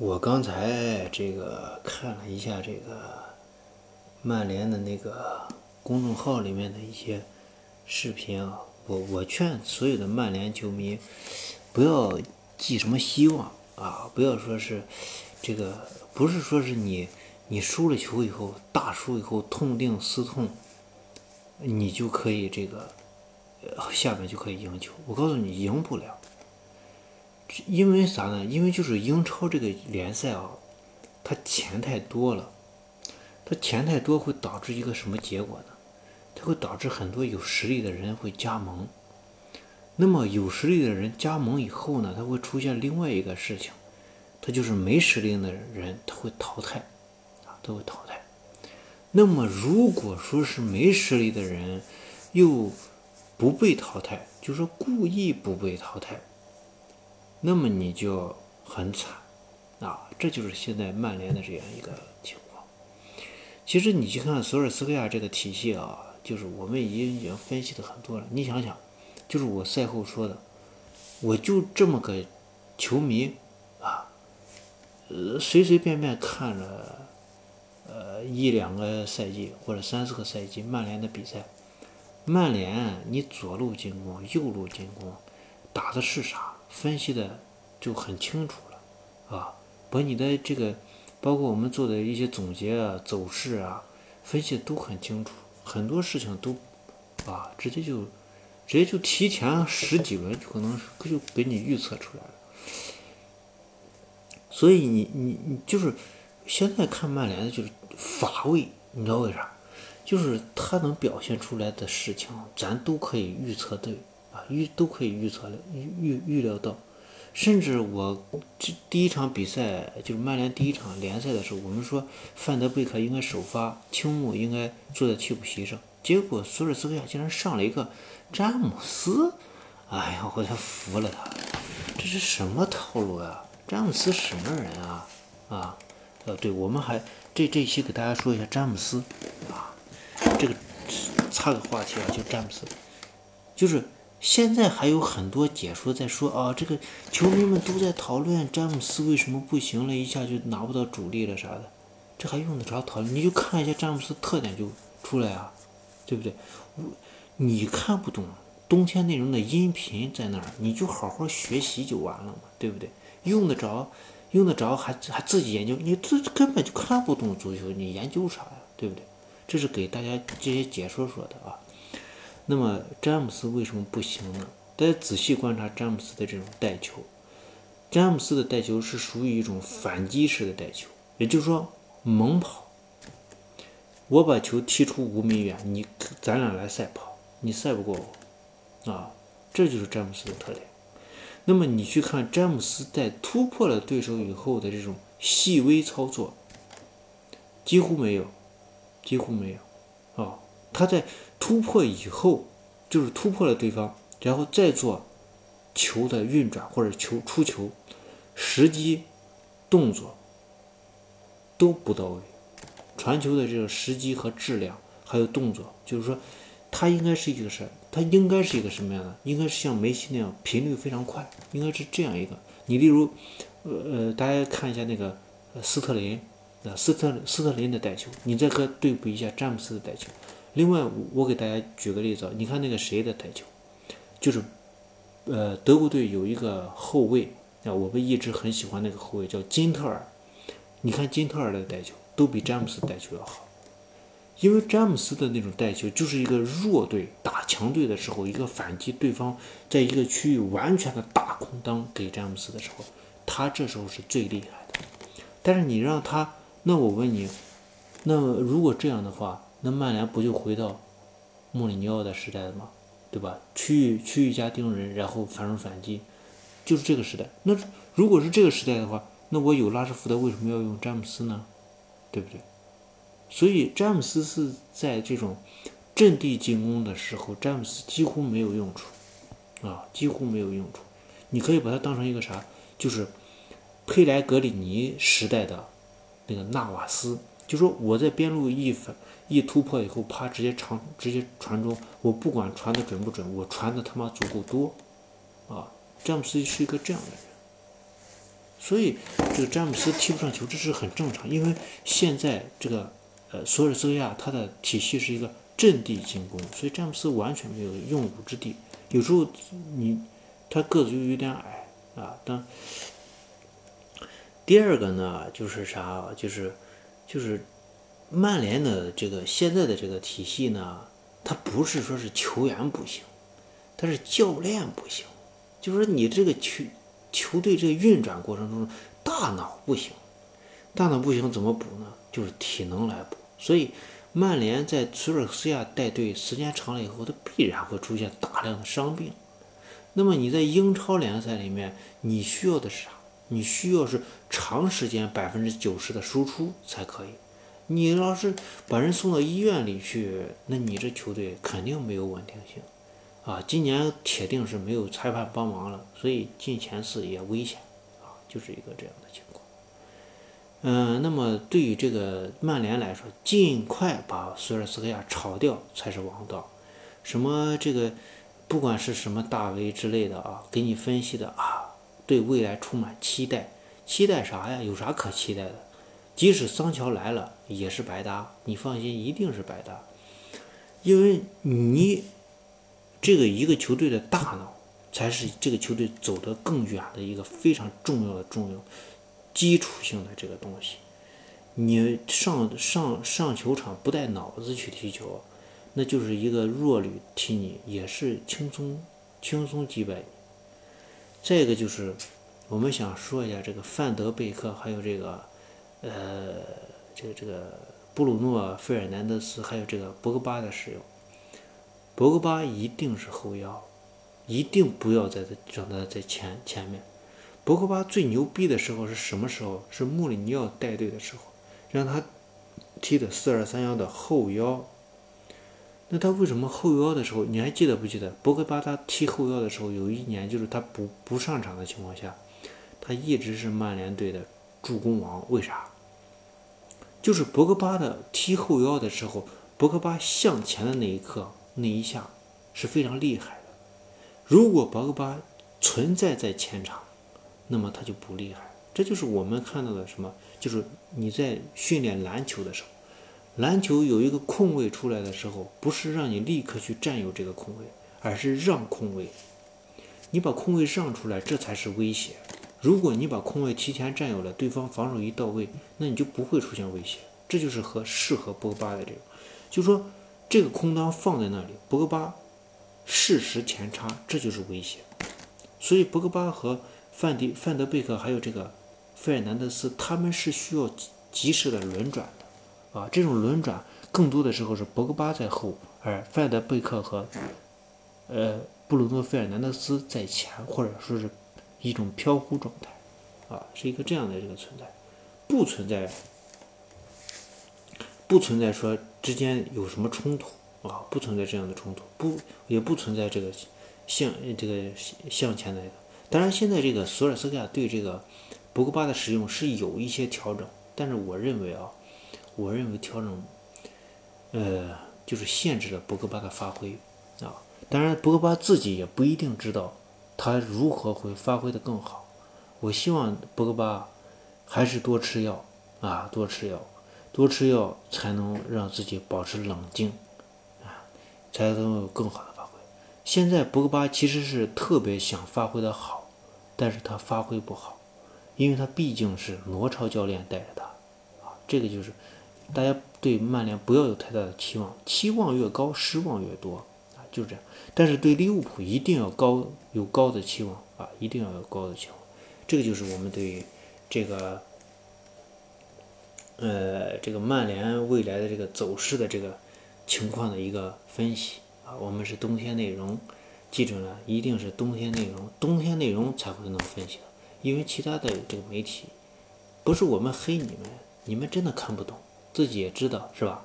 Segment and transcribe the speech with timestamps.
[0.00, 3.22] 我刚才这个看了一下这个
[4.22, 5.46] 曼联的那个
[5.82, 7.22] 公众号里面的一些
[7.84, 10.98] 视频啊，我我劝所有的曼联球迷
[11.74, 12.18] 不要
[12.56, 14.82] 寄什么希望啊，不要说是
[15.42, 17.06] 这个不是说是你
[17.48, 20.48] 你输了球以后大输以后痛定思痛，
[21.58, 22.88] 你就可以这个
[23.92, 24.94] 下面就可以赢球。
[25.04, 26.16] 我告诉你，赢不了。
[27.66, 28.44] 因为啥呢？
[28.44, 30.50] 因为就是英超这个联赛啊，
[31.24, 32.50] 它钱太多了，
[33.44, 35.64] 它钱太多会导致一个什么结果呢？
[36.34, 38.86] 它会导致很多有实力的人会加盟。
[39.96, 43.72] 那么有实力的人加盟以后呢，他会出现另外一个事情，
[44.40, 46.78] 他就是没实力的人他会淘汰，
[47.44, 48.22] 啊，都会淘汰。
[49.10, 51.82] 那么如果说是没实力的人
[52.32, 52.70] 又
[53.36, 56.20] 不被淘汰，就是说故意不被淘汰。
[57.42, 59.12] 那么你就很惨，
[59.80, 62.64] 啊，这就是现在曼联的这样一个情况。
[63.64, 68.26] 其实你去看索尔斯克亚这个体系啊，就是我们已经已经分析的很多了。
[68.30, 68.76] 你想想，
[69.26, 70.36] 就是我赛后说的，
[71.20, 72.24] 我就这么个
[72.76, 73.34] 球迷
[73.80, 74.12] 啊，
[75.08, 77.08] 呃，随随便便看了
[77.88, 81.46] 呃一两个赛季或者三四个赛季曼联的比赛，
[82.26, 85.14] 曼联你左路进攻、右路进攻
[85.72, 86.49] 打的是啥？
[86.70, 87.40] 分析的
[87.78, 89.56] 就很清楚了，啊，
[89.90, 90.74] 把你的这个，
[91.20, 93.82] 包括我们做的一些总结啊、走势啊，
[94.22, 95.32] 分析都很清楚，
[95.64, 96.56] 很多事情都，
[97.30, 98.04] 啊，直接就，
[98.66, 102.30] 直接就提前十几轮就可能就给你预测出来了。
[104.48, 105.94] 所以你你你就是
[106.46, 109.52] 现在看曼联的就是乏味，你知道为啥？
[110.04, 113.98] 就是他能表现出来的事情，咱都可以预测对。
[114.32, 116.76] 啊预都可以预测了，预预预料到，
[117.32, 118.24] 甚至我
[118.58, 127.90] 这第一场比赛就是曼联第一场联赛的时候，我们说范德贝克应该首发，青木应该坐在替补席上，结果索尔斯克亚竟然上了一个
[128.32, 129.34] 詹姆斯，
[129.88, 131.28] 哎呀，我才服了他，
[131.98, 133.44] 这是什么套路呀？
[133.66, 135.06] 詹姆斯什么人啊？
[135.48, 135.76] 啊，
[136.26, 137.02] 呃，对，我们还
[137.34, 139.02] 这这一期给大家说一下詹姆斯
[139.50, 139.74] 啊，
[140.38, 140.54] 这个
[141.30, 142.66] 插个话题啊，就詹姆斯，
[143.54, 143.84] 就是。
[144.20, 146.78] 现在还有很多解说在说啊，这个
[147.10, 151.70] 球迷们都在讨论詹姆斯为什么不行了，一下就拿不到主力了啥的，
[152.18, 153.14] 这还用得着讨论？
[153.14, 154.70] 你就看一下詹姆斯特点就
[155.02, 155.50] 出来啊，
[156.04, 156.34] 对不对？
[157.38, 158.26] 你看不懂
[158.68, 162.90] 冬天内容的音频在那儿，你就好好学习就完了嘛，对不对？
[163.24, 163.90] 用得着，
[164.32, 165.74] 用得着还还自己研究？
[165.76, 168.52] 你这根本就看不懂足球，你研究啥呀？
[168.76, 169.02] 对不对？
[169.48, 171.58] 这是给大家这些解说说的啊。
[172.50, 174.48] 那么詹姆斯为什么不行呢？
[174.74, 176.94] 大家仔细观察詹姆斯的这种带球，
[177.92, 180.88] 詹姆斯的带球是属于一种反击式的带球，
[181.18, 181.72] 也就是说
[182.02, 182.66] 猛跑。
[184.08, 185.86] 我把球踢出五米远，你
[186.20, 187.96] 咱俩来赛跑，你赛不过
[188.84, 189.12] 我，啊，
[189.54, 190.66] 这就是詹姆斯的特点。
[191.44, 196.34] 那么你去看詹姆斯在突破了对手以后的这种细微操作，
[197.64, 198.26] 几乎没有，
[199.04, 200.40] 几乎没有，啊。
[200.72, 201.04] 他在
[201.38, 202.46] 突破以后，
[202.88, 205.06] 就是突破了对方，然后再做
[205.74, 207.70] 球的运转或者球出球
[208.34, 209.02] 时机、
[209.68, 210.16] 动作
[211.56, 212.20] 都不到位，
[212.96, 216.18] 传球的这个时机和质量还有动作，就是说
[216.70, 217.68] 他应该是一个什？
[217.92, 219.16] 他应该是一个什么样的？
[219.24, 222.38] 应该是像梅西那样频率非常快，应该是这样一个。
[222.66, 223.10] 你例如，
[223.64, 225.18] 呃呃，大家看一下那个
[225.60, 226.20] 斯特林，
[226.62, 230.08] 呃斯特斯特林的带球，你再和对比一下詹姆斯的带球。
[230.54, 230.84] 另外，
[231.14, 233.44] 我给大家举个例子，你看那个谁的带球，
[234.18, 234.42] 就是，
[235.26, 237.32] 呃，德国队有一个后卫
[237.64, 240.04] 啊，我们一直很喜欢那个后卫叫金特尔。
[240.80, 243.46] 你看金特尔的带球都比詹姆斯带球要好，
[244.40, 249.36] 因为詹姆斯的那种带球就是一个弱队打强队的时候，一个反击对方
[249.68, 252.84] 在一个区域完全的大空当给詹姆斯的时候，
[253.24, 254.80] 他这时候是最厉害的。
[255.42, 257.28] 但是你让他，那我问你，
[258.02, 259.46] 那如果这样的话？
[259.62, 260.80] 那曼联不就回到
[261.52, 262.70] 穆里尼奥的时代了吗？
[263.10, 263.38] 对吧？
[263.54, 266.00] 区域区域加盯人，然后反手反击，
[266.64, 267.28] 就是这个时代。
[267.42, 267.56] 那
[267.94, 271.44] 如果是这个时代的话，那我有拉什福德，为什么要用詹姆斯呢？
[272.12, 272.40] 对不对？
[273.28, 275.36] 所以詹姆斯是在这种
[275.94, 278.86] 阵地进攻的时候，詹姆斯几乎没有用处
[279.66, 280.80] 啊，几乎没有用处。
[281.30, 282.44] 你可以把它当成一个啥？
[282.78, 283.08] 就是
[283.86, 285.66] 佩莱格里尼时代的
[286.28, 287.18] 那个纳瓦斯。
[287.50, 288.94] 就说我在边路一反
[289.26, 294.72] 一突破以后，啪，直接长直接传中，我不管传的准不准，我传的他妈足够多，
[295.48, 295.66] 啊，
[296.04, 297.18] 詹姆斯是一个这样的人，
[298.60, 298.98] 所以
[299.34, 301.28] 这个詹姆斯踢不上球，这是很正常。
[301.28, 301.52] 因为
[301.84, 302.92] 现在这个
[303.32, 308.54] 呃索尔斯克亚他的体系是一个阵地进攻，所以詹姆斯完全没有用武之地。
[308.90, 309.26] 有时候
[309.74, 310.00] 你
[310.48, 311.66] 他个子又有点矮
[311.96, 312.14] 啊。
[312.24, 312.46] 但
[314.46, 316.06] 第二个呢，就是啥？
[316.16, 316.54] 就是
[317.12, 317.44] 就是
[318.08, 320.82] 曼联的这个现在的这个体系呢，
[321.24, 323.02] 它不是说是球员不行，
[323.76, 325.04] 他是教练不行，
[325.60, 326.64] 就是说你这个球。
[327.12, 328.68] 球队这个运转过程中，
[329.02, 329.90] 大脑不行，
[330.76, 331.92] 大脑不行怎么补呢？
[332.12, 333.16] 就是体能来补。
[333.36, 333.72] 所以
[334.12, 339.12] 曼联在索尔斯亚带队时间长了以后，他必然会出现大量的伤病。
[339.94, 342.90] 那么你在英超联赛里面，你需要的是啥？
[343.30, 347.08] 你需要是长时间百分之九十的输出才可以。
[347.68, 348.34] 你要是
[348.68, 352.62] 把人送到医院里去，那你这球队肯定没有稳定性。
[353.22, 357.58] 啊，今年铁定是没有裁判帮忙了，所以进前四也危险，
[358.02, 359.44] 啊，就是一个这样的情况。
[360.62, 366.50] 嗯，那么对于这个曼联来说，尽快把索尔斯克亚炒掉才是王道。
[367.02, 367.92] 什么这个，
[368.48, 371.49] 不管是什么大 V 之类的啊，给你分析的啊，
[372.10, 373.52] 对未来充满期待，
[373.86, 374.60] 期待啥呀？
[374.60, 375.54] 有啥可期待的？
[376.16, 379.84] 即使桑乔来了也是白搭，你放心，一定是白搭，
[380.82, 382.02] 因为你。
[383.02, 384.54] 这个一个球队的大脑，
[384.92, 388.58] 才是这个球队走得更远的一个非常重要的重要
[389.32, 390.76] 基础性的这个东西。
[391.54, 395.22] 你上上上球场不带脑子去踢球，
[395.72, 398.84] 那就是一个弱旅踢你也是轻松
[399.22, 400.04] 轻松击败你。
[401.22, 401.94] 再一个就是
[402.48, 405.22] 我们想说一下这个范德贝克，还有这个
[405.82, 406.42] 呃
[406.94, 407.60] 这个这个
[407.94, 410.80] 布鲁诺费尔南德斯，还有这个博格巴的使用。
[411.94, 413.62] 博格巴一定是后腰，
[414.26, 415.22] 一定不要在
[415.52, 416.82] 让他在前前面。
[417.44, 419.64] 博格巴最牛逼的时候是什么时候？
[419.70, 421.22] 是穆里尼奥带队的时候，
[421.70, 422.02] 让他
[422.80, 424.64] 踢的四二三幺的后腰。
[425.90, 427.24] 那他为什么后腰的时候？
[427.24, 428.10] 你还记得不记得？
[428.22, 432.14] 博格巴他踢后腰的时候，有一年就是他不不上场的情况下，
[432.80, 434.24] 他一直是曼联队的
[434.62, 435.24] 助攻王。
[435.30, 435.68] 为啥？
[437.02, 439.26] 就是博格巴的踢后腰的时候，
[439.58, 441.32] 博格巴向前的那一刻。
[441.54, 442.08] 那一下
[442.54, 443.48] 是非常厉害的。
[444.24, 445.18] 如果博格巴
[445.60, 446.80] 存在在前场，
[447.48, 448.52] 那么他就不厉害。
[448.72, 450.14] 这就是我们看到的什么？
[450.38, 450.64] 就是
[450.94, 452.68] 你在训练篮球的时候，
[453.40, 457.64] 篮球有一个空位出来的时候，不是让你立刻去占有这个空位，
[458.02, 459.08] 而是让空位。
[460.10, 462.16] 你把空位让出来，这才是威胁。
[462.60, 465.48] 如果你把空位提前占有了，对方防守一到位，
[465.78, 466.98] 那你就不会出现威胁。
[467.26, 468.98] 这就是和适合博格巴的这个，
[469.50, 469.90] 就说。
[470.28, 472.14] 这个空当放在那里，博格巴
[472.86, 474.78] 适时前插，这就是威胁。
[475.58, 476.60] 所以博格巴和
[476.92, 478.54] 范迪、范德贝克还有这个
[478.94, 480.70] 费尔南德斯，他们是需要
[481.10, 482.24] 及时的轮转的
[482.72, 482.88] 啊。
[482.90, 487.06] 这种轮转更多的时候是博格巴在后，而范德贝克和
[488.08, 491.10] 呃布鲁诺·费尔南德斯在前，或者说是
[491.60, 492.70] 一种飘忽状态
[493.34, 494.72] 啊，是一个这样的这个存在，
[495.26, 495.90] 不存在。
[498.06, 500.26] 不存在说之间有什么冲突
[500.66, 502.18] 啊，不存在这样的冲突，不
[502.48, 503.30] 也不存在这个
[503.86, 504.64] 向这个
[505.08, 505.62] 向前的。
[506.08, 508.02] 当然，现在这个索尔斯克亚对这个
[508.52, 510.44] 博格巴的使用是有一些调整，
[510.74, 511.70] 但是我认为啊，
[512.40, 513.22] 我认为调整，
[514.32, 516.78] 呃，就是限制了博格巴的发挥
[517.20, 517.34] 啊。
[517.68, 519.74] 当然，博格巴自己也不一定知道
[520.16, 522.08] 他如何会发挥的更好。
[522.60, 523.88] 我希望博格巴
[524.46, 525.44] 还是多吃药
[525.80, 526.60] 啊，多吃药。
[527.12, 529.92] 多吃药才能让自己保持冷静，
[530.62, 530.86] 啊，
[531.32, 532.50] 才能有更好的发挥。
[533.04, 536.08] 现在博格巴其实是特别想发挥的好，
[536.54, 537.80] 但是他发挥不好，
[538.36, 540.62] 因为他毕竟是罗超教练带着他，
[541.26, 541.92] 啊，这个就是
[542.54, 546.56] 大家对曼联不要有太大的期望，期望越高失望越多，
[546.96, 547.42] 啊，就这样。
[547.74, 551.96] 但是对利物浦一定要高有高的期望，啊，一定要有高的期望。
[552.46, 553.44] 这个就是我们对
[553.88, 554.42] 这个。
[556.42, 559.36] 呃，这个曼联未来的这个走势的这个
[559.86, 562.98] 情况的一个分析啊，我们是冬天内容，
[563.50, 567.02] 记住了，一定是冬天内容，冬天内容才会能分析的，
[567.42, 568.84] 因为其他的这个媒体，
[569.62, 570.70] 不是我们黑你们，
[571.04, 571.98] 你们真的看不懂，
[572.32, 573.42] 自己也知道是吧？